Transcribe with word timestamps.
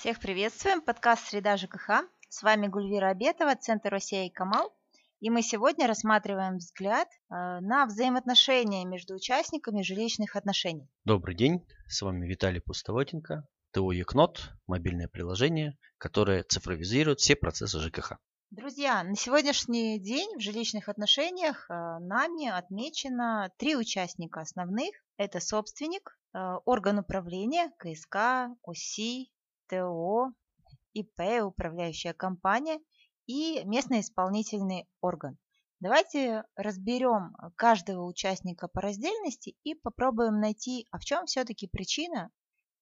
Всех 0.00 0.18
приветствуем, 0.18 0.80
подкаст 0.80 1.28
«Среда 1.28 1.58
ЖКХ». 1.58 2.08
С 2.30 2.42
вами 2.42 2.68
Гульвира 2.68 3.10
Абетова, 3.10 3.54
Центр 3.54 3.90
Россия 3.90 4.24
и 4.24 4.30
Камал. 4.30 4.74
И 5.20 5.28
мы 5.28 5.42
сегодня 5.42 5.86
рассматриваем 5.86 6.56
взгляд 6.56 7.06
э, 7.06 7.34
на 7.60 7.84
взаимоотношения 7.84 8.86
между 8.86 9.14
участниками 9.14 9.82
жилищных 9.82 10.36
отношений. 10.36 10.88
Добрый 11.04 11.34
день, 11.34 11.66
с 11.86 12.00
вами 12.00 12.26
Виталий 12.26 12.62
Пустовотенко, 12.62 13.46
ТО 13.72 13.92
Екнот, 13.92 14.52
мобильное 14.66 15.06
приложение, 15.06 15.76
которое 15.98 16.44
цифровизирует 16.44 17.20
все 17.20 17.36
процессы 17.36 17.78
ЖКХ. 17.78 18.14
Друзья, 18.50 19.02
на 19.02 19.16
сегодняшний 19.16 19.98
день 19.98 20.38
в 20.38 20.40
жилищных 20.40 20.88
отношениях 20.88 21.66
э, 21.68 21.74
нами 21.74 22.48
отмечено 22.48 23.52
три 23.58 23.76
участника 23.76 24.40
основных. 24.40 24.94
Это 25.18 25.40
собственник, 25.40 26.18
э, 26.32 26.38
орган 26.64 27.00
управления, 27.00 27.70
КСК, 27.76 28.48
ОСИ, 28.62 29.30
ТО, 29.70 30.32
ИП, 30.94 31.44
управляющая 31.44 32.12
компания 32.12 32.80
и 33.26 33.62
местный 33.64 34.00
исполнительный 34.00 34.88
орган. 35.00 35.38
Давайте 35.78 36.44
разберем 36.56 37.34
каждого 37.56 38.04
участника 38.04 38.68
по 38.68 38.80
раздельности 38.80 39.56
и 39.62 39.74
попробуем 39.74 40.40
найти, 40.40 40.86
а 40.90 40.98
в 40.98 41.04
чем 41.04 41.26
все-таки 41.26 41.68
причина 41.68 42.30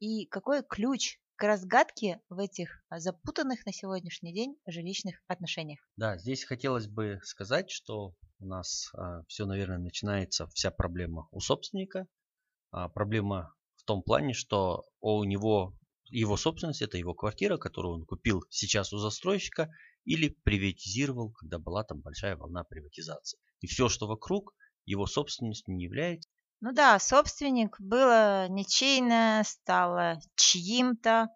и 0.01 0.27
какой 0.27 0.63
ключ 0.63 1.19
к 1.37 1.45
разгадке 1.45 2.21
в 2.29 2.39
этих 2.39 2.83
запутанных 2.91 3.65
на 3.67 3.73
сегодняшний 3.73 4.35
день 4.35 4.57
жилищных 4.67 5.23
отношениях. 5.29 5.79
Да, 5.97 6.19
здесь 6.19 6.43
хотелось 6.43 6.89
бы 6.89 7.21
сказать, 7.23 7.71
что 7.71 8.15
у 8.41 8.47
нас 8.47 8.91
а, 8.95 9.23
все, 9.29 9.47
наверное, 9.47 9.79
начинается 9.79 10.49
вся 10.49 10.73
проблема 10.73 11.29
у 11.31 11.39
собственника. 11.39 12.09
А, 12.73 12.89
проблема 12.89 13.55
в 13.77 13.85
том 13.85 14.03
плане, 14.03 14.33
что 14.33 14.85
у 15.01 15.23
него 15.23 15.78
его 16.11 16.37
собственность, 16.37 16.83
это 16.83 16.99
его 16.99 17.15
квартира, 17.15 17.57
которую 17.57 17.95
он 17.95 18.05
купил 18.05 18.43
сейчас 18.51 18.93
у 18.93 18.99
застройщика 18.99 19.71
или 20.05 20.29
приватизировал, 20.45 21.33
когда 21.33 21.59
была 21.59 21.85
там 21.85 22.01
большая 22.01 22.37
волна 22.37 22.65
приватизации. 22.65 23.39
И 23.61 23.67
все, 23.67 23.89
что 23.89 24.07
вокруг, 24.07 24.55
его 24.85 25.07
собственностью 25.07 25.75
не 25.75 25.85
является. 25.85 26.29
Ну 26.61 26.73
да, 26.73 26.99
собственник 26.99 27.77
было 27.79 28.49
ничейно, 28.49 29.43
стало 29.45 30.21
чьим-то, 30.35 31.29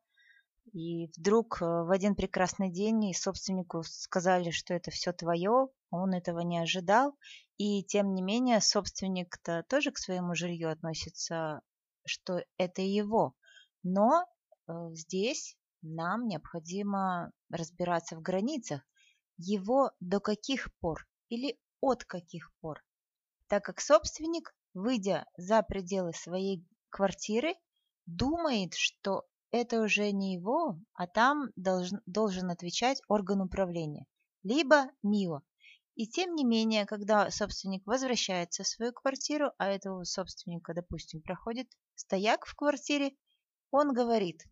и 0.73 1.09
вдруг 1.17 1.61
э, 1.61 1.65
в 1.65 1.91
один 1.91 2.15
прекрасный 2.15 2.71
день 2.71 3.05
и 3.05 3.15
собственнику 3.15 3.83
сказали, 3.85 4.51
что 4.51 4.75
это 4.75 4.91
все 4.91 5.13
твое, 5.13 5.69
он 5.91 6.15
этого 6.15 6.41
не 6.41 6.59
ожидал, 6.59 7.17
и 7.59 7.85
тем 7.85 8.15
не 8.15 8.23
менее 8.23 8.61
собственник-то 8.61 9.65
тоже 9.69 9.93
к 9.93 9.99
своему 9.99 10.35
жилью 10.35 10.71
относится, 10.71 11.61
что 12.05 12.43
это 12.57 12.83
его. 12.83 13.35
Но 13.83 14.25
здесь 14.93 15.57
нам 15.83 16.29
необходимо 16.29 17.33
разбираться 17.51 18.17
в 18.17 18.23
границах 18.23 18.83
его 19.37 19.91
до 20.01 20.21
каких 20.21 20.73
пор 20.79 21.07
или 21.29 21.59
от 21.81 22.05
каких 22.05 22.53
пор, 22.61 22.85
так 23.49 23.65
как 23.65 23.81
собственник, 23.81 24.55
выйдя 24.75 25.27
за 25.37 25.63
пределы 25.63 26.13
своей 26.13 26.65
квартиры, 26.91 27.55
думает, 28.07 28.75
что 28.75 29.27
это 29.51 29.83
уже 29.83 30.13
не 30.13 30.35
его, 30.35 30.79
а 30.95 31.07
там 31.07 31.51
должен, 31.57 32.01
должен 32.07 32.51
отвечать 32.51 33.03
орган 33.09 33.41
управления, 33.41 34.07
либо 34.45 34.91
МИО. 35.03 35.43
И 35.95 36.07
тем 36.07 36.35
не 36.35 36.45
менее, 36.45 36.87
когда 36.87 37.31
собственник 37.31 37.85
возвращается 37.87 38.63
в 38.63 38.69
свою 38.69 38.93
квартиру, 38.93 39.51
а 39.59 39.69
этого 39.69 40.05
собственника, 40.05 40.73
допустим, 40.73 41.21
проходит 41.21 41.69
стояк 41.97 42.47
в 42.47 42.55
квартире, 42.55 43.13
он 43.71 43.93
говорит, 43.93 44.43
Э, 44.45 44.52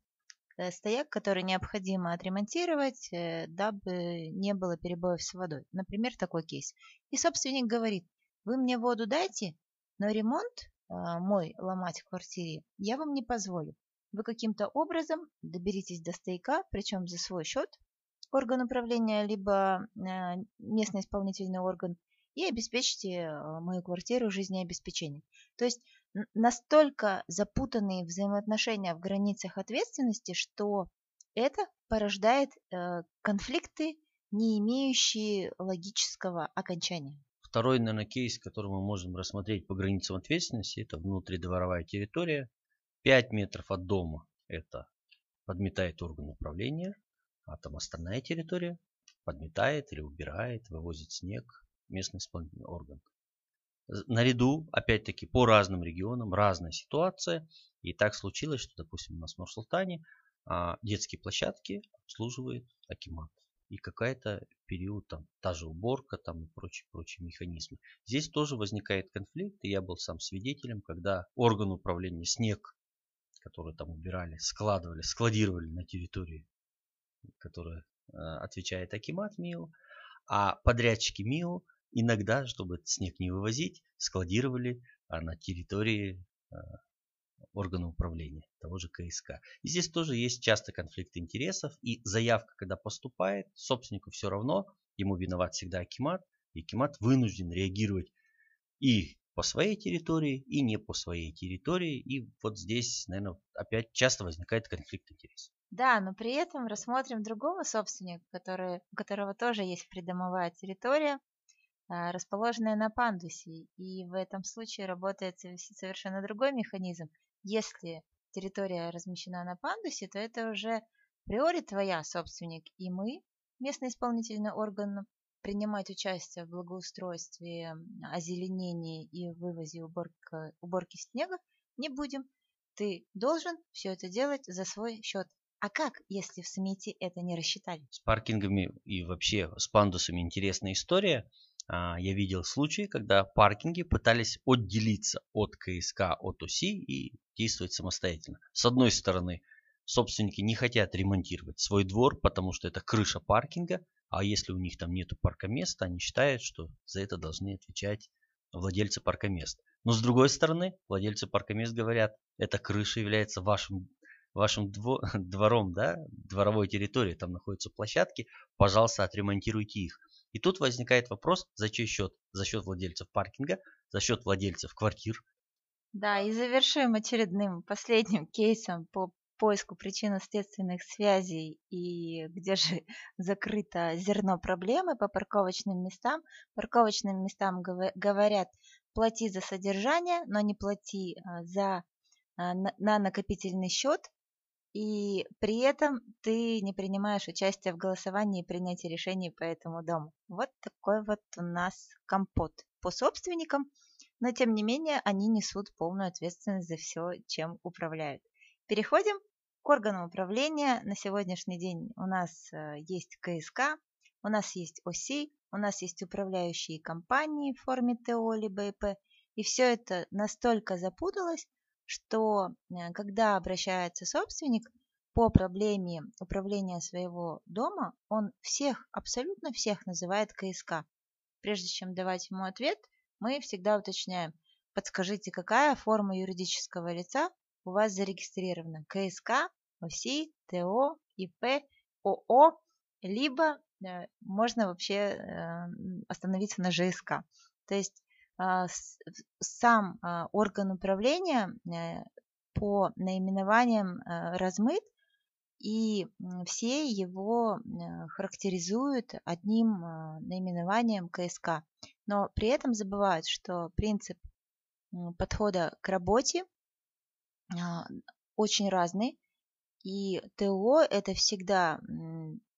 стояк, 0.71 1.09
который 1.09 1.43
необходимо 1.43 2.13
отремонтировать, 2.13 3.09
э, 3.13 3.47
дабы 3.47 4.29
не 4.29 4.55
было 4.55 4.77
перебоев 4.77 5.23
с 5.23 5.33
водой. 5.33 5.65
Например, 5.73 6.15
такой 6.17 6.43
кейс. 6.43 6.75
И 7.11 7.17
собственник 7.17 7.67
говорит, 7.67 8.05
вы 8.45 8.57
мне 8.57 8.79
воду 8.79 9.07
дайте, 9.07 9.55
но 9.99 10.09
ремонт 10.09 10.71
а, 10.89 11.21
мой 11.21 11.55
ломать 11.59 12.01
в 12.01 12.09
квартире 12.09 12.63
я 12.79 12.97
вам 12.97 13.15
не 13.15 13.23
позволю. 13.23 13.75
Вы 14.13 14.25
каким-то 14.25 14.67
образом 14.69 15.21
доберитесь 15.43 16.01
до 16.01 16.13
стояка, 16.13 16.65
причем 16.71 17.07
за 17.07 17.17
свой 17.17 17.45
счет, 17.45 17.69
орган 18.33 18.63
управления, 18.63 19.25
либо 19.25 19.87
а, 19.97 20.37
местный 20.59 21.01
исполнительный 21.01 21.61
орган, 21.61 21.97
и 22.35 22.45
обеспечите 22.45 23.27
а, 23.27 23.61
мою 23.61 23.83
квартиру 23.83 24.31
жизнеобеспечением. 24.31 25.23
То 25.57 25.65
есть 25.65 25.81
настолько 26.35 27.25
запутанные 27.29 28.05
взаимоотношения 28.05 28.95
в 28.95 29.01
границах 29.01 29.59
ответственности, 29.59 30.33
что 30.33 30.89
это 31.35 31.63
порождает 31.89 32.51
э, 32.73 33.03
конфликты, 33.23 33.97
не 34.31 34.59
имеющие 34.59 35.53
логического 35.59 36.47
окончания. 36.55 37.23
Второй, 37.41 37.79
наверное, 37.79 38.05
кейс, 38.05 38.39
который 38.39 38.71
мы 38.71 38.81
можем 38.81 39.17
рассмотреть 39.17 39.67
по 39.67 39.75
границам 39.75 40.17
ответственности, 40.17 40.81
это 40.81 40.99
внутридворовая 40.99 41.85
территория. 41.85 42.49
5 43.03 43.33
метров 43.33 43.71
от 43.71 43.87
дома 43.87 44.27
это 44.47 44.89
подметает 45.47 46.01
орган 46.03 46.29
управления, 46.29 46.95
а 47.47 47.57
там 47.57 47.77
остальная 47.77 48.21
территория 48.21 48.79
подметает 49.25 49.93
или 49.93 50.01
убирает, 50.01 50.69
вывозит 50.69 51.11
снег 51.13 51.65
местный 51.89 52.19
исполнительный 52.19 52.67
орган 52.67 53.01
наряду, 54.07 54.69
опять-таки, 54.73 55.27
по 55.27 55.47
разным 55.47 55.83
регионам, 55.83 56.35
разная 56.35 56.73
ситуация. 56.73 57.49
И 57.83 57.93
так 57.93 58.15
случилось, 58.15 58.61
что, 58.61 58.73
допустим, 58.77 59.17
у 59.17 59.19
нас 59.19 59.35
в 59.35 59.39
Нур-Султане 59.39 60.05
а, 60.47 60.79
детские 60.83 61.21
площадки 61.21 61.83
обслуживает 62.05 62.67
Акимат. 62.89 63.31
И 63.69 63.77
какая-то 63.77 64.45
период, 64.67 65.07
там, 65.07 65.29
та 65.41 65.55
же 65.55 65.67
уборка 65.67 66.17
там 66.19 66.43
и 66.43 66.47
прочие, 66.49 66.87
прочие 66.91 67.25
механизмы. 67.25 67.79
Здесь 68.05 68.29
тоже 68.29 68.57
возникает 68.57 69.11
конфликт, 69.13 69.59
и 69.63 69.71
я 69.71 69.81
был 69.81 69.97
сам 69.97 70.19
свидетелем, 70.19 70.81
когда 70.83 71.27
орган 71.37 71.71
управления 71.71 72.25
снег, 72.25 72.77
который 73.43 73.75
там 73.75 73.91
убирали, 73.91 74.37
складывали, 74.39 75.03
складировали 75.03 75.69
на 75.69 75.85
территории, 75.85 76.45
которая 77.39 77.85
э, 78.13 78.17
отвечает 78.17 78.93
Акимат 78.93 79.39
МИО, 79.39 79.71
а 80.27 80.57
подрядчики 80.65 81.23
МИО 81.23 81.63
Иногда, 81.93 82.47
чтобы 82.47 82.81
снег 82.85 83.19
не 83.19 83.31
вывозить, 83.31 83.83
складировали 83.97 84.83
а, 85.09 85.21
на 85.21 85.37
территории 85.37 86.25
а, 86.51 86.57
органа 87.53 87.89
управления, 87.89 88.43
того 88.61 88.79
же 88.79 88.89
КСК. 88.89 89.41
И 89.63 89.69
здесь 89.69 89.89
тоже 89.89 90.17
есть 90.17 90.43
часто 90.43 90.73
конфликт 90.73 91.17
интересов, 91.17 91.73
и 91.83 92.01
заявка, 92.05 92.55
когда 92.57 92.77
поступает, 92.77 93.47
собственнику 93.55 94.11
все 94.11 94.31
равно, 94.31 94.67
ему 94.97 95.17
виноват 95.17 95.55
всегда 95.55 95.81
Акимат, 95.81 96.23
и 96.55 96.61
Акимат 96.61 96.97
вынужден 97.01 97.51
реагировать 97.51 98.13
и 98.79 99.19
по 99.35 99.43
своей 99.43 99.77
территории, 99.77 100.39
и 100.39 100.61
не 100.61 100.79
по 100.79 100.93
своей 100.93 101.33
территории. 101.33 101.99
И 101.99 102.31
вот 102.43 102.59
здесь, 102.59 103.07
наверное, 103.09 103.39
опять 103.55 103.93
часто 103.93 104.25
возникает 104.25 104.69
конфликт 104.69 105.11
интересов. 105.11 105.55
Да, 105.71 106.01
но 106.01 106.13
при 106.13 106.33
этом 106.33 106.67
рассмотрим 106.67 107.23
другого 107.23 107.63
собственника, 107.63 108.25
который, 108.33 108.81
у 108.93 108.97
которого 108.97 109.35
тоже 109.35 109.63
есть 109.63 109.89
придомовая 109.89 110.51
территория, 110.51 111.21
расположенная 111.91 112.77
на 112.77 112.89
пандусе. 112.89 113.67
И 113.77 114.05
в 114.05 114.15
этом 114.15 114.45
случае 114.45 114.87
работает 114.87 115.39
совершенно 115.39 116.23
другой 116.23 116.53
механизм. 116.53 117.11
Если 117.43 118.03
территория 118.31 118.91
размещена 118.91 119.45
на 119.45 119.57
пандусе, 119.57 120.07
то 120.09 120.19
это 120.19 120.51
уже 120.51 120.83
приори 121.25 121.61
твоя 121.61 122.05
собственник, 122.05 122.65
и 122.79 122.91
мы, 122.91 123.23
местный 123.59 123.89
исполнительный 123.89 124.53
орган, 124.53 125.07
принимать 125.43 125.91
участие 125.91 126.45
в 126.45 126.51
благоустройстве, 126.51 127.75
озеленении 128.13 129.07
и 129.07 129.33
вывозе 129.33 129.83
уборка, 129.83 130.53
уборки 130.61 130.97
снега 130.97 131.39
не 131.77 131.89
будем. 131.89 132.25
Ты 132.75 133.07
должен 133.15 133.57
все 133.73 133.91
это 133.91 134.09
делать 134.09 134.45
за 134.47 134.65
свой 134.65 135.01
счет. 135.03 135.27
А 135.61 135.69
как, 135.69 136.01
если 136.09 136.41
в 136.41 136.49
смете 136.49 136.93
это 137.01 137.21
не 137.21 137.37
рассчитали? 137.37 137.87
С 137.91 138.01
паркингами 138.01 138.71
и 138.85 139.05
вообще 139.05 139.51
с 139.59 139.69
пандусами 139.69 140.23
интересная 140.23 140.73
история. 140.73 141.31
А, 141.69 142.01
я 142.01 142.15
видел 142.15 142.45
случаи, 142.45 142.87
когда 142.87 143.25
паркинги 143.25 143.83
пытались 143.83 144.39
отделиться 144.47 145.21
от 145.35 145.57
КСК, 145.57 146.17
от 146.19 146.43
ОСИ 146.43 146.79
и 146.79 147.13
действовать 147.37 147.75
самостоятельно. 147.75 148.39
С 148.55 148.65
одной 148.65 148.91
стороны, 148.91 149.43
собственники 149.85 150.41
не 150.41 150.55
хотят 150.55 150.95
ремонтировать 150.95 151.61
свой 151.61 151.85
двор, 151.85 152.19
потому 152.19 152.53
что 152.53 152.67
это 152.67 152.81
крыша 152.81 153.21
паркинга, 153.21 153.85
а 154.09 154.25
если 154.25 154.53
у 154.53 154.59
них 154.59 154.79
там 154.79 154.93
нету 154.93 155.17
паркоместа, 155.21 155.85
они 155.85 155.99
считают, 155.99 156.43
что 156.43 156.71
за 156.87 157.03
это 157.03 157.19
должны 157.19 157.55
отвечать 157.55 158.09
владельцы 158.53 159.01
паркомест. 159.01 159.61
Но 159.85 159.93
с 159.93 160.03
другой 160.03 160.29
стороны, 160.29 160.75
владельцы 160.89 161.27
паркомест 161.27 161.73
говорят, 161.73 162.15
эта 162.39 162.59
крыша 162.59 163.01
является 163.01 163.41
вашим, 163.41 163.89
вашим 164.35 164.71
дво, 164.71 165.01
двором, 165.15 165.73
да, 165.73 165.97
дворовой 166.09 166.69
территорией, 166.69 167.17
там 167.17 167.33
находятся 167.33 167.71
площадки, 167.71 168.27
пожалуйста, 168.57 169.05
отремонтируйте 169.05 169.81
их. 169.81 169.99
И 170.33 170.39
тут 170.39 170.61
возникает 170.61 171.11
вопрос, 171.11 171.47
за 171.55 171.69
чей 171.69 171.87
счет? 171.87 172.15
За 172.33 172.45
счет 172.45 172.65
владельцев 172.65 173.09
паркинга, 173.11 173.59
за 173.91 174.01
счет 174.01 174.25
владельцев 174.25 174.75
квартир. 174.75 175.23
Да, 175.93 176.21
и 176.21 176.31
завершим 176.33 176.95
очередным 176.95 177.63
последним 177.63 178.27
кейсом 178.33 178.87
по 178.93 179.13
поиску 179.39 179.75
причинно-следственных 179.75 180.83
связей 180.83 181.59
и 181.71 182.27
где 182.29 182.55
же 182.57 182.85
закрыто 183.19 183.97
зерно 183.97 184.39
проблемы 184.39 184.97
по 184.97 185.09
парковочным 185.09 185.83
местам. 185.83 186.23
Парковочным 186.55 187.25
местам 187.25 187.63
говорят, 187.63 188.49
плати 188.93 189.31
за 189.31 189.41
содержание, 189.41 190.23
но 190.27 190.41
не 190.41 190.55
плати 190.55 191.17
а, 191.25 191.43
за, 191.45 191.83
а, 192.37 192.55
на 192.55 192.99
накопительный 192.99 193.71
счет, 193.71 194.01
и 194.73 195.27
при 195.41 195.61
этом 195.61 196.01
ты 196.21 196.61
не 196.61 196.73
принимаешь 196.73 197.27
участие 197.27 197.75
в 197.75 197.77
голосовании 197.77 198.43
и 198.43 198.47
принятии 198.47 198.87
решений 198.87 199.31
по 199.31 199.43
этому 199.43 199.83
дому. 199.83 200.13
Вот 200.29 200.51
такой 200.61 201.05
вот 201.05 201.21
у 201.37 201.43
нас 201.43 201.89
компот 202.07 202.53
по 202.81 202.91
собственникам, 202.91 203.71
но 204.21 204.31
тем 204.33 204.55
не 204.55 204.63
менее 204.63 205.01
они 205.05 205.29
несут 205.29 205.75
полную 205.77 206.09
ответственность 206.09 206.69
за 206.69 206.77
все, 206.77 207.13
чем 207.27 207.59
управляют. 207.63 208.23
Переходим 208.67 209.19
к 209.63 209.69
органам 209.69 210.07
управления. 210.07 210.81
На 210.85 210.95
сегодняшний 210.95 211.59
день 211.59 211.91
у 211.97 212.03
нас 212.03 212.53
э, 212.53 212.77
есть 212.87 213.17
КСК, 213.21 213.79
у 214.23 214.29
нас 214.29 214.55
есть 214.55 214.81
ОСИ, 214.85 215.33
у 215.53 215.57
нас 215.57 215.83
есть 215.83 216.03
управляющие 216.03 216.81
компании 216.81 217.55
в 217.55 217.63
форме 217.63 217.97
ТО 217.97 218.35
либо 218.35 218.69
ИП. 218.69 218.97
И 219.35 219.43
все 219.43 219.73
это 219.73 220.07
настолько 220.11 220.77
запуталось, 220.77 221.47
что 221.91 222.51
э, 222.71 222.93
когда 222.93 223.37
обращается 223.37 224.07
собственник 224.07 224.71
по 225.13 225.29
проблеме 225.29 226.03
управления 226.21 226.81
своего 226.81 227.41
дома, 227.47 227.95
он 228.09 228.31
всех, 228.43 228.87
абсолютно 228.93 229.53
всех 229.53 229.85
называет 229.87 230.33
КСК. 230.33 230.85
Прежде 231.41 231.67
чем 231.67 231.93
давать 231.95 232.31
ему 232.31 232.45
ответ, 232.45 232.79
мы 233.19 233.41
всегда 233.41 233.77
уточняем, 233.77 234.33
подскажите, 234.73 235.33
какая 235.33 235.75
форма 235.75 236.17
юридического 236.17 236.93
лица 236.93 237.29
у 237.65 237.73
вас 237.73 237.93
зарегистрирована? 237.93 238.85
КСК, 238.89 239.51
ОСИ, 239.81 240.33
ТО, 240.47 240.97
ИП, 241.17 241.65
ОО, 242.05 242.61
либо 243.03 243.59
э, 243.85 244.07
можно 244.21 244.69
вообще 244.69 244.95
э, 244.95 245.67
остановиться 246.07 246.63
на 246.63 246.71
ЖСК. 246.71 247.25
То 247.67 247.75
есть 247.75 248.01
сам 249.41 249.99
а, 250.03 250.29
орган 250.33 250.71
управления 250.71 251.55
э, 251.71 252.03
по 252.55 252.91
наименованиям 252.97 254.01
э, 254.01 254.37
размыт, 254.37 254.83
и 255.59 256.07
все 256.47 256.89
его 256.89 257.59
э, 257.59 258.07
характеризуют 258.09 259.13
одним 259.27 259.81
наименованием 260.23 261.11
КСК. 261.11 261.63
Но 262.07 262.31
при 262.35 262.49
этом 262.49 262.73
забывают, 262.73 263.27
что 263.27 263.71
принцип 263.75 264.17
подхода 265.19 265.77
к 265.83 265.89
работе 265.89 266.45
а, 267.55 267.87
очень 268.37 268.71
разный, 268.71 269.19
и 269.85 270.23
ТО– 270.37 270.81
это 270.91 271.15
всегда 271.15 271.81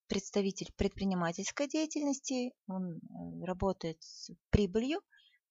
представитель 0.06 0.73
предпринимательской 0.76 1.69
деятельности, 1.69 2.52
он 2.67 3.00
работает 3.44 3.96
с 4.02 4.31
прибылью, 4.50 5.00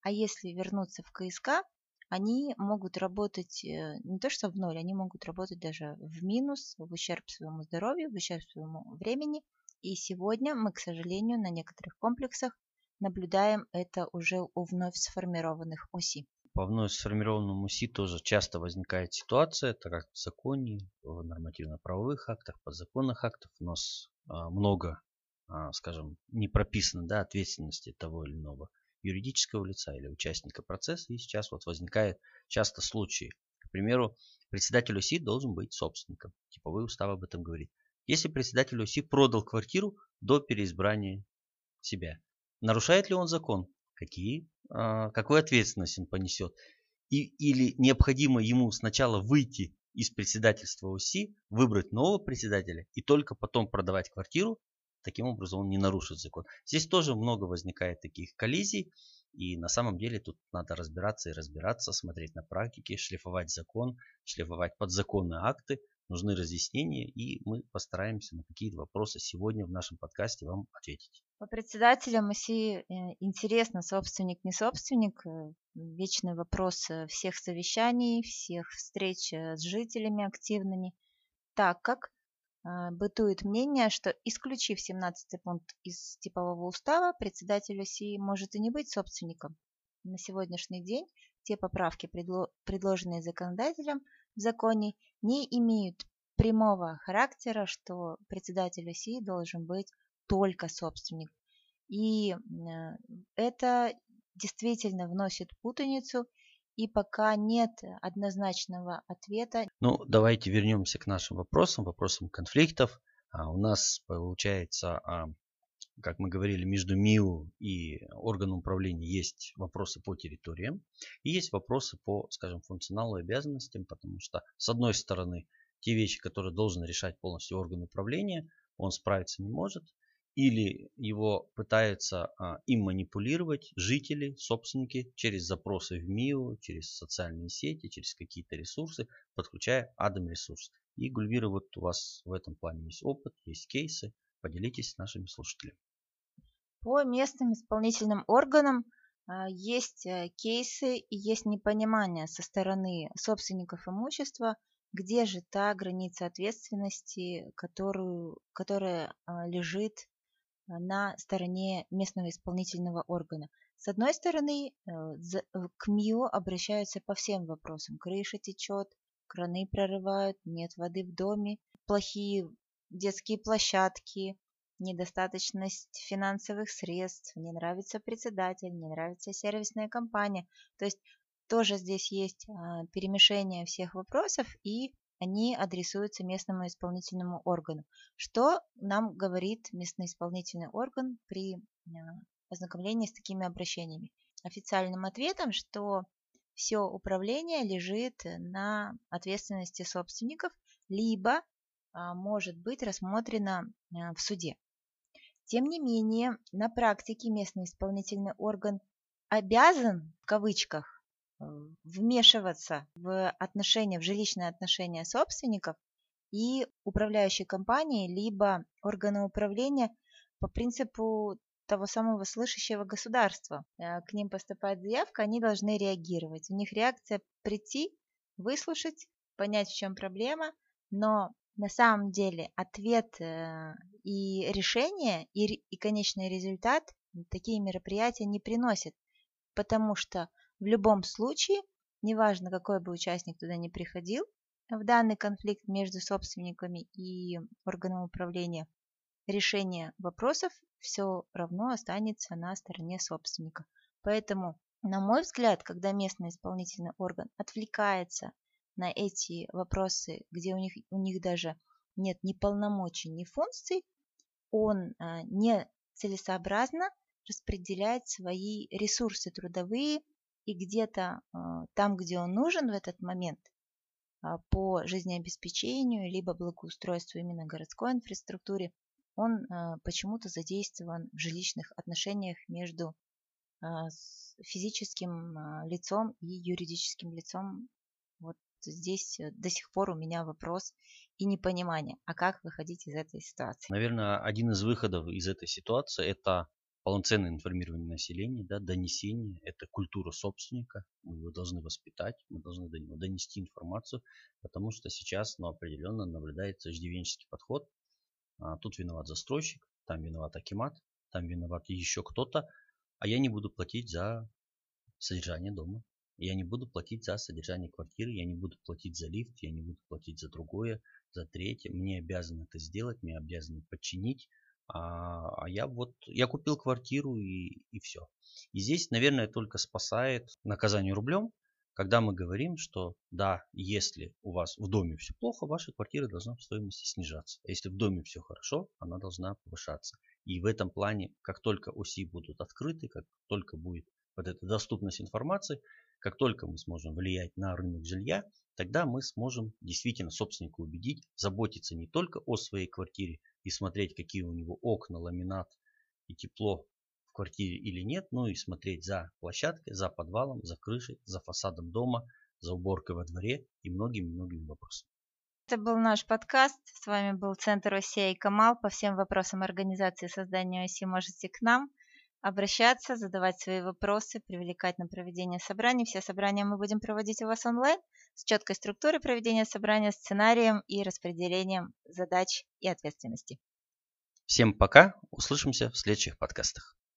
а 0.02 0.12
если 0.12 0.50
вернуться 0.50 1.04
в 1.04 1.12
КСК, 1.12 1.64
они 2.10 2.54
могут 2.58 2.98
работать 2.98 3.64
э, 3.64 3.98
не 4.04 4.20
то 4.20 4.30
что 4.30 4.50
в 4.50 4.56
ноль, 4.56 4.78
они 4.78 4.94
могут 4.94 5.24
работать 5.26 5.60
даже 5.60 5.96
в 6.00 6.24
минус, 6.24 6.76
в 6.78 6.92
ущерб 6.92 7.30
своему 7.30 7.64
здоровью, 7.64 8.12
в 8.12 8.16
ущерб 8.16 8.44
своему 8.50 8.98
времени. 8.98 9.42
И 9.82 9.96
сегодня 9.96 10.54
мы, 10.54 10.74
к 10.74 10.80
сожалению, 10.80 11.40
на 11.40 11.50
некоторых 11.50 11.98
комплексах 11.98 12.58
наблюдаем 13.00 13.66
это 13.72 14.08
уже 14.12 14.42
у 14.42 14.64
вновь 14.66 14.96
сформированных 14.96 15.88
ОСИ. 15.94 16.28
По 16.54 16.66
вновь 16.66 16.92
сформированному 16.92 17.66
ОСИ 17.66 17.88
тоже 17.88 18.20
часто 18.22 18.60
возникает 18.60 19.14
ситуация, 19.14 19.74
так 19.74 19.92
как 19.92 20.06
в 20.12 20.20
законе, 20.20 20.80
в 21.04 21.24
нормативно-правовых 21.24 22.28
актах, 22.28 22.60
подзаконных 22.64 23.24
актах 23.24 23.52
у 23.62 23.64
нас 23.64 24.10
а, 24.28 24.50
много, 24.50 25.02
а, 25.48 25.72
скажем, 25.72 26.18
не 26.28 26.50
прописано 26.50 27.08
да, 27.08 27.22
ответственности 27.22 27.96
того 27.98 28.26
или 28.26 28.36
иного 28.36 28.68
юридического 29.04 29.66
лица 29.66 29.96
или 29.96 30.08
участника 30.08 30.62
процесса. 30.62 31.14
И 31.14 31.18
сейчас 31.18 31.52
вот 31.52 31.66
возникает 31.66 32.18
часто 32.48 32.82
случаи. 32.82 33.32
К 33.60 33.70
примеру, 33.72 34.18
председатель 34.50 34.98
ОСИ 34.98 35.20
должен 35.20 35.54
быть 35.54 35.74
собственником. 35.74 36.34
Типовой 36.50 36.86
устав 36.86 37.10
об 37.10 37.24
этом 37.24 37.44
говорит. 37.44 37.72
Если 38.08 38.28
председатель 38.28 38.82
ОСИ 38.82 39.02
продал 39.02 39.44
квартиру 39.44 39.98
до 40.20 40.40
переизбрания 40.40 41.24
себя, 41.80 42.20
нарушает 42.60 43.10
ли 43.10 43.16
он 43.16 43.28
закон? 43.28 43.68
Какие, 43.94 44.50
а, 44.70 45.12
какую 45.12 45.40
ответственность 45.40 46.00
он 46.00 46.08
понесет? 46.08 46.54
И, 47.10 47.28
или 47.38 47.76
необходимо 47.78 48.42
ему 48.42 48.72
сначала 48.72 49.22
выйти 49.22 49.76
из 49.94 50.10
председательства 50.10 50.90
ОСИ, 50.90 51.36
выбрать 51.50 51.92
нового 51.92 52.18
председателя 52.18 52.86
и 52.94 53.02
только 53.02 53.36
потом 53.36 53.70
продавать 53.70 54.10
квартиру, 54.10 54.60
Таким 55.04 55.26
образом 55.26 55.62
он 55.62 55.70
не 55.70 55.78
нарушит 55.78 56.20
закон. 56.20 56.46
Здесь 56.66 56.88
тоже 56.88 57.16
много 57.16 57.46
возникает 57.46 58.02
таких 58.02 58.36
коллизий. 58.36 58.92
И 59.34 59.58
на 59.58 59.70
самом 59.70 59.98
деле 59.98 60.20
тут 60.20 60.38
надо 60.52 60.76
разбираться 60.76 61.30
и 61.30 61.34
разбираться, 61.34 61.94
смотреть 61.94 62.36
на 62.36 62.44
практике, 62.44 62.98
шлифовать 62.98 63.50
закон, 63.50 63.98
шлифовать 64.26 64.78
подзаконные 64.78 65.40
акты. 65.40 65.80
Нужны 66.10 66.36
разъяснения, 66.36 67.08
и 67.08 67.42
мы 67.46 67.64
постараемся 67.72 68.36
на 68.36 68.44
какие-то 68.44 68.76
вопросы 68.76 69.20
сегодня 69.20 69.66
в 69.66 69.72
нашем 69.72 69.98
подкасте 69.98 70.46
вам 70.46 70.68
ответить. 70.74 71.24
По 71.38 71.48
председателям 71.48 72.30
ИСИ 72.34 72.80
э, 72.80 72.84
интересно, 73.22 73.82
собственник, 73.82 74.44
не 74.44 74.52
собственник. 74.52 75.26
Э, 75.26 75.54
вечный 75.74 76.36
вопрос 76.36 76.90
э, 76.90 77.08
всех 77.08 77.38
совещаний, 77.38 78.24
всех 78.24 78.68
встреч 78.72 79.32
с 79.32 79.62
жителями 79.62 80.26
активными. 80.26 80.94
Так 81.56 81.82
как 81.82 82.12
бытует 82.64 83.44
мнение, 83.44 83.90
что 83.90 84.16
исключив 84.24 84.80
17 84.80 85.42
пункт 85.44 85.76
из 85.84 86.18
типового 86.18 86.68
устава, 86.68 87.14
председатель 87.14 87.82
ОСИ 87.82 88.18
может 88.18 88.56
и 88.56 88.60
не 88.60 88.70
быть 88.70 88.90
собственником. 88.90 89.56
На 90.04 90.18
сегодняшний 90.18 90.84
день 90.84 91.06
те 91.44 91.58
поправки, 91.58 92.10
предложенные 92.64 93.22
законодателем 93.22 94.02
в 94.36 94.40
законе, 94.40 94.94
не 95.22 95.48
имеют 95.50 96.06
прямого 96.36 96.98
характера, 97.04 97.66
что 97.66 98.18
председатель 98.28 98.90
ОСИ 98.90 99.20
должен 99.22 99.66
быть 99.66 99.92
только 100.28 100.68
собственник. 100.68 101.32
И 101.90 102.36
это 103.36 103.94
действительно 104.36 105.08
вносит 105.08 105.50
путаницу 105.62 106.26
и 106.76 106.88
пока 106.88 107.36
нет 107.36 107.72
однозначного 108.02 109.04
ответа. 109.08 109.66
Ну, 109.80 110.04
давайте 110.06 110.52
вернемся 110.52 111.00
к 111.00 111.08
нашим 111.08 111.38
вопросам, 111.38 111.86
вопросам 111.86 112.30
конфликтов. 112.30 113.02
А 113.32 113.50
у 113.50 113.58
нас 113.58 114.02
получается, 114.08 115.00
а, 115.00 115.28
как 116.02 116.20
мы 116.20 116.30
говорили, 116.30 116.66
между 116.66 116.98
МИУ 116.98 117.52
и 117.60 118.06
органом 118.12 118.60
управления 118.60 119.08
есть 119.08 119.54
вопросы 119.56 120.02
по 120.02 120.16
территориям 120.16 120.84
и 121.24 121.32
есть 121.32 121.52
вопросы 121.52 121.98
по, 122.04 122.28
скажем, 122.30 122.62
функционалу 122.62 123.18
и 123.18 123.22
обязанностям, 123.22 123.86
потому 123.86 124.20
что, 124.20 124.42
с 124.58 124.68
одной 124.70 124.94
стороны, 124.94 125.48
те 125.80 125.96
вещи, 125.96 126.20
которые 126.20 126.54
должен 126.54 126.84
решать 126.84 127.20
полностью 127.20 127.58
орган 127.58 127.84
управления, 127.84 128.50
он 128.78 128.92
справиться 128.92 129.42
не 129.42 129.50
может, 129.50 129.84
или 130.36 130.90
его 130.96 131.50
пытаются 131.56 132.34
а, 132.38 132.62
им 132.66 132.84
манипулировать 132.84 133.72
жители, 133.76 134.36
собственники 134.38 135.12
через 135.16 135.44
запросы 135.44 136.00
в 136.00 136.08
МИУ, 136.08 136.58
через 136.62 136.96
социальные 136.96 137.50
сети, 137.50 137.90
через 137.90 138.16
какие-то 138.16 138.56
ресурсы, 138.56 139.08
подключая 139.36 139.94
Адам 139.98 140.30
ресурс. 140.30 140.72
И 140.96 141.10
Гульвира, 141.10 141.50
вот 141.50 141.76
у 141.78 141.82
вас 141.82 142.22
в 142.26 142.32
этом 142.34 142.56
плане 142.56 142.86
есть 142.86 143.04
опыт, 143.04 143.34
есть 143.46 143.68
кейсы. 143.68 144.14
Поделитесь 144.42 144.92
с 144.92 144.98
нашими 144.98 145.28
слушателями. 145.28 145.78
По 146.82 147.04
местным 147.04 147.54
исполнительным 147.54 148.24
органам 148.28 148.86
а, 149.28 149.48
есть 149.50 150.06
э, 150.06 150.30
кейсы 150.36 150.98
и 150.98 151.16
есть 151.16 151.46
непонимание 151.46 152.28
со 152.28 152.42
стороны 152.42 153.10
собственников 153.16 153.88
имущества, 153.88 154.58
где 154.94 155.26
же 155.26 155.42
та 155.50 155.74
граница 155.74 156.26
ответственности, 156.26 157.52
которую, 157.56 158.40
которая 158.54 159.14
а, 159.26 159.48
лежит 159.48 160.10
на 160.80 161.18
стороне 161.18 161.86
местного 161.92 162.30
исполнительного 162.30 163.04
органа. 163.08 163.48
С 163.78 163.88
одной 163.88 164.14
стороны, 164.14 164.74
э, 164.86 164.92
э, 164.92 165.68
к 165.78 165.88
МИО 165.88 166.26
обращаются 166.26 167.02
по 167.02 167.16
всем 167.16 167.46
вопросам. 167.46 167.98
Крыша 167.98 168.38
течет, 168.38 168.88
краны 169.28 169.68
прорывают, 169.72 170.38
нет 170.46 170.76
воды 170.78 171.04
в 171.04 171.14
доме, 171.14 171.58
плохие 171.88 172.48
детские 172.90 173.38
площадки, 173.38 174.38
недостаточность 174.80 175.98
финансовых 176.08 176.70
средств, 176.70 177.36
не 177.36 177.52
нравится 177.52 178.00
председатель, 178.00 178.74
не 178.74 178.88
нравится 178.88 179.32
сервисная 179.32 179.88
компания. 179.88 180.48
То 180.78 180.86
есть 180.86 181.00
тоже 181.48 181.78
здесь 181.78 182.12
есть 182.12 182.48
а, 182.50 182.86
перемешение 182.88 183.66
всех 183.66 183.96
вопросов 183.96 184.48
и 184.64 184.94
они 185.22 185.56
адресуются 185.56 186.26
местному 186.26 186.66
исполнительному 186.66 187.42
органу. 187.46 187.86
Что 188.16 188.60
нам 188.76 189.16
говорит 189.16 189.68
местный 189.72 190.08
исполнительный 190.08 190.68
орган 190.68 191.20
при 191.28 191.58
а, 191.58 191.90
ознакомлении 192.50 193.06
с 193.06 193.14
такими 193.14 193.46
обращениями? 193.46 194.12
Официальным 194.44 195.06
ответом, 195.06 195.52
что 195.52 196.06
все 196.56 196.80
управление 196.80 197.64
лежит 197.64 198.24
на 198.40 198.94
ответственности 199.10 199.84
собственников, 199.84 200.52
либо 200.90 201.44
а, 201.94 202.16
может 202.16 202.58
быть 202.58 202.82
рассмотрено 202.82 203.72
а, 203.96 204.16
в 204.16 204.20
суде. 204.20 204.56
Тем 205.46 205.66
не 205.66 205.80
менее, 205.80 206.38
на 206.52 206.68
практике 206.68 207.30
местный 207.30 207.66
исполнительный 207.66 208.34
орган 208.40 208.82
обязан, 209.30 210.16
в 210.24 210.26
кавычках, 210.26 211.01
вмешиваться 211.84 212.88
в 212.96 213.30
отношения, 213.40 214.00
в 214.00 214.04
жилищные 214.04 214.50
отношения 214.50 215.06
собственников 215.06 215.76
и 216.32 216.66
управляющей 216.84 217.46
компании, 217.46 218.14
либо 218.14 218.66
органы 218.82 219.24
управления 219.24 219.90
по 220.40 220.48
принципу 220.48 221.38
того 221.66 221.86
самого 221.86 222.24
слышащего 222.24 222.84
государства. 222.84 223.64
Э, 223.78 224.02
к 224.02 224.14
ним 224.14 224.30
поступает 224.30 224.82
заявка, 224.82 225.24
они 225.24 225.40
должны 225.40 225.78
реагировать. 225.78 226.50
У 226.50 226.56
них 226.56 226.74
реакция 226.74 227.22
прийти, 227.44 227.92
выслушать, 228.38 229.08
понять, 229.38 229.70
в 229.70 229.76
чем 229.76 229.96
проблема, 229.96 230.52
но 230.90 231.30
на 231.56 231.70
самом 231.70 232.12
деле 232.12 232.52
ответ 232.56 233.20
э, 233.22 233.74
и 234.04 234.52
решение, 234.52 235.28
и, 235.34 235.64
и 235.70 235.78
конечный 235.78 236.30
результат 236.30 236.84
такие 237.30 237.60
мероприятия 237.60 238.26
не 238.26 238.40
приносят, 238.40 238.94
потому 239.54 239.96
что 239.96 240.30
в 240.62 240.66
любом 240.66 241.02
случае, 241.04 241.60
неважно, 242.04 242.52
какой 242.52 242.80
бы 242.80 242.92
участник 242.92 243.38
туда 243.40 243.56
не 243.56 243.68
приходил, 243.68 244.24
в 244.70 244.86
данный 244.86 245.18
конфликт 245.18 245.68
между 245.68 246.00
собственниками 246.00 246.88
и 246.94 247.40
органом 247.66 248.04
управления, 248.04 248.68
решение 249.26 249.92
вопросов 249.98 250.54
все 250.80 251.26
равно 251.34 251.70
останется 251.70 252.36
на 252.36 252.56
стороне 252.56 253.00
собственника. 253.00 253.66
Поэтому, 254.04 254.60
на 254.84 255.00
мой 255.00 255.24
взгляд, 255.24 255.64
когда 255.64 255.94
местный 255.94 256.30
исполнительный 256.30 256.92
орган 256.98 257.30
отвлекается 257.38 258.32
на 258.76 258.92
эти 258.92 259.50
вопросы, 259.52 260.22
где 260.30 260.54
у 260.54 260.58
них, 260.58 260.74
у 260.92 261.00
них 261.00 261.22
даже 261.24 261.60
нет 261.96 262.20
ни 262.22 262.34
полномочий, 262.34 263.10
ни 263.10 263.26
функций, 263.26 263.84
он 264.52 264.94
а, 265.00 265.24
не 265.24 265.68
целесообразно 265.96 266.88
распределяет 267.28 268.08
свои 268.08 268.68
ресурсы 268.70 269.32
трудовые 269.32 270.02
и 270.52 270.66
где-то 270.66 271.22
а, 271.34 271.66
там, 271.74 271.96
где 271.96 272.20
он 272.20 272.34
нужен 272.34 272.70
в 272.70 272.74
этот 272.74 273.00
момент 273.02 273.40
а, 274.22 274.40
по 274.50 274.86
жизнеобеспечению 274.86 276.12
либо 276.12 276.34
благоустройству 276.34 277.20
именно 277.20 277.46
городской 277.46 277.92
инфраструктуре, 277.92 278.72
он 279.16 279.46
почему-то 279.84 280.30
задействован 280.30 281.10
в 281.12 281.20
жилищных 281.20 281.74
отношениях 281.76 282.38
между 282.48 282.96
физическим 284.42 285.38
лицом 285.68 286.16
и 286.22 286.28
юридическим 286.28 287.14
лицом 287.14 287.68
вот 288.22 288.38
здесь 288.62 289.20
э, 289.20 289.32
до 289.32 289.50
сих 289.50 289.72
пор 289.72 289.90
у 289.90 289.96
меня 289.96 290.24
вопрос 290.24 290.74
и 291.18 291.26
непонимание, 291.26 291.98
а 292.06 292.14
как 292.14 292.44
выходить 292.44 292.88
из 292.88 292.96
этой 292.96 293.20
ситуации? 293.20 293.74
Наверное, 293.74 294.20
один 294.20 294.52
из 294.52 294.64
выходов 294.64 295.08
из 295.08 295.28
этой 295.28 295.48
ситуации– 295.48 296.06
это 296.08 296.48
полноценное 296.84 297.30
информирование 297.30 297.88
населения, 297.88 298.44
да, 298.44 298.60
донесение, 298.60 299.40
это 299.44 299.68
культура 299.68 300.12
собственника, 300.12 300.84
мы 301.04 301.18
его 301.18 301.32
должны 301.32 301.62
воспитать, 301.62 302.16
мы 302.30 302.40
должны 302.40 302.70
до 302.70 302.80
него 302.80 302.96
донести 302.96 303.40
информацию, 303.40 304.02
потому 304.42 304.72
что 304.72 304.90
сейчас 304.90 305.38
ну, 305.38 305.48
определенно 305.48 306.06
наблюдается 306.06 306.72
иждивенческий 306.72 307.28
подход. 307.30 307.70
А, 308.40 308.58
тут 308.58 308.80
виноват 308.80 309.08
застройщик, 309.08 309.68
там 309.86 310.02
виноват 310.02 310.36
Акимат, 310.36 310.82
там 311.12 311.28
виноват 311.28 311.70
еще 311.70 312.04
кто-то, 312.04 312.48
а 313.00 313.08
я 313.08 313.20
не 313.20 313.30
буду 313.30 313.50
платить 313.50 313.90
за 313.90 314.30
содержание 314.98 315.52
дома. 315.52 315.84
Я 316.18 316.36
не 316.36 316.44
буду 316.44 316.68
платить 316.68 317.04
за 317.04 317.18
содержание 317.18 317.72
квартиры, 317.72 318.12
я 318.12 318.26
не 318.26 318.36
буду 318.36 318.56
платить 318.64 318.96
за 318.96 319.08
лифт, 319.08 319.42
я 319.42 319.50
не 319.50 319.64
буду 319.64 319.80
платить 319.88 320.20
за 320.20 320.30
другое, 320.30 320.80
за 321.14 321.26
третье. 321.26 321.72
Мне 321.72 321.98
обязаны 321.98 322.44
это 322.44 322.60
сделать, 322.60 323.02
мне 323.02 323.18
обязаны 323.18 323.64
подчинить. 323.72 324.30
А, 324.74 325.44
а 325.44 325.50
я 325.50 325.68
вот, 325.68 325.94
я 326.06 326.28
купил 326.28 326.56
квартиру 326.56 327.18
и, 327.18 327.62
и 327.72 327.80
все. 327.80 328.08
И 328.54 328.60
здесь, 328.60 328.90
наверное, 328.90 329.28
только 329.28 329.58
спасает 329.58 330.30
наказание 330.44 330.94
рублем, 330.94 331.32
когда 331.74 332.00
мы 332.00 332.14
говорим, 332.14 332.58
что 332.58 332.96
да, 333.12 333.44
если 333.52 334.14
у 334.22 334.32
вас 334.32 334.58
в 334.58 334.70
доме 334.70 334.96
все 334.96 335.14
плохо, 335.20 335.46
ваша 335.46 335.74
квартира 335.74 336.08
должна 336.08 336.36
в 336.36 336.42
стоимости 336.42 336.86
снижаться. 336.86 337.40
А 337.46 337.50
если 337.50 337.70
в 337.70 337.76
доме 337.76 338.04
все 338.04 338.22
хорошо, 338.22 338.70
она 338.80 338.98
должна 338.98 339.36
повышаться. 339.44 339.98
И 340.26 340.40
в 340.40 340.46
этом 340.46 340.70
плане, 340.70 341.14
как 341.22 341.42
только 341.42 341.72
ОСИ 341.72 342.06
будут 342.06 342.40
открыты, 342.40 342.88
как 342.88 343.06
только 343.28 343.58
будет 343.58 343.86
вот 344.16 344.28
эта 344.28 344.46
доступность 344.46 345.02
информации, 345.02 345.62
как 346.00 346.18
только 346.18 346.48
мы 346.48 346.58
сможем 346.58 346.96
влиять 346.96 347.36
на 347.36 347.56
рынок 347.56 347.86
жилья, 347.86 348.24
тогда 348.56 348.86
мы 348.86 349.02
сможем 349.02 349.54
действительно 349.62 350.12
собственника 350.12 350.62
убедить, 350.62 351.04
заботиться 351.16 351.76
не 351.76 351.88
только 351.88 352.20
о 352.26 352.38
своей 352.38 352.68
квартире 352.68 353.20
и 353.44 353.50
смотреть, 353.50 353.96
какие 353.96 354.24
у 354.24 354.34
него 354.34 354.58
окна, 354.62 355.00
ламинат 355.00 355.48
и 356.08 356.16
тепло 356.16 356.66
в 357.10 357.14
квартире 357.14 357.58
или 357.58 357.82
нет, 357.82 358.08
но 358.12 358.28
и 358.28 358.36
смотреть 358.36 358.86
за 358.86 359.12
площадкой, 359.20 359.74
за 359.74 359.90
подвалом, 359.90 360.42
за 360.44 360.56
крышей, 360.58 361.00
за 361.06 361.20
фасадом 361.20 361.72
дома, 361.72 362.08
за 362.40 362.54
уборкой 362.54 362.96
во 362.96 363.06
дворе 363.06 363.46
и 363.64 363.70
многими-многими 363.70 364.46
вопросами. 364.46 364.90
Это 365.48 365.58
был 365.58 365.78
наш 365.78 366.06
подкаст. 366.06 366.60
С 366.64 366.88
вами 366.88 367.18
был 367.18 367.36
Центр 367.36 367.74
Оси 367.74 368.12
и 368.12 368.16
Камал. 368.16 368.56
По 368.58 368.70
всем 368.70 368.96
вопросам 368.96 369.44
организации 369.44 370.08
создания 370.08 370.64
оси 370.64 370.86
можете 370.86 371.28
к 371.28 371.42
нам 371.42 371.70
обращаться, 372.22 372.96
задавать 372.96 373.40
свои 373.40 373.62
вопросы, 373.62 374.20
привлекать 374.26 374.78
на 374.78 374.88
проведение 374.88 375.40
собраний. 375.40 375.86
Все 375.86 376.02
собрания 376.02 376.46
мы 376.46 376.58
будем 376.58 376.80
проводить 376.80 377.22
у 377.22 377.28
вас 377.28 377.46
онлайн 377.46 377.80
с 378.14 378.24
четкой 378.24 378.56
структурой 378.56 379.00
проведения 379.00 379.46
собрания, 379.46 379.92
сценарием 379.92 380.62
и 380.68 380.84
распределением 380.84 381.74
задач 381.86 382.46
и 382.60 382.68
ответственности. 382.68 383.40
Всем 384.26 384.54
пока, 384.54 384.96
услышимся 385.10 385.70
в 385.72 385.78
следующих 385.78 386.18
подкастах. 386.18 386.78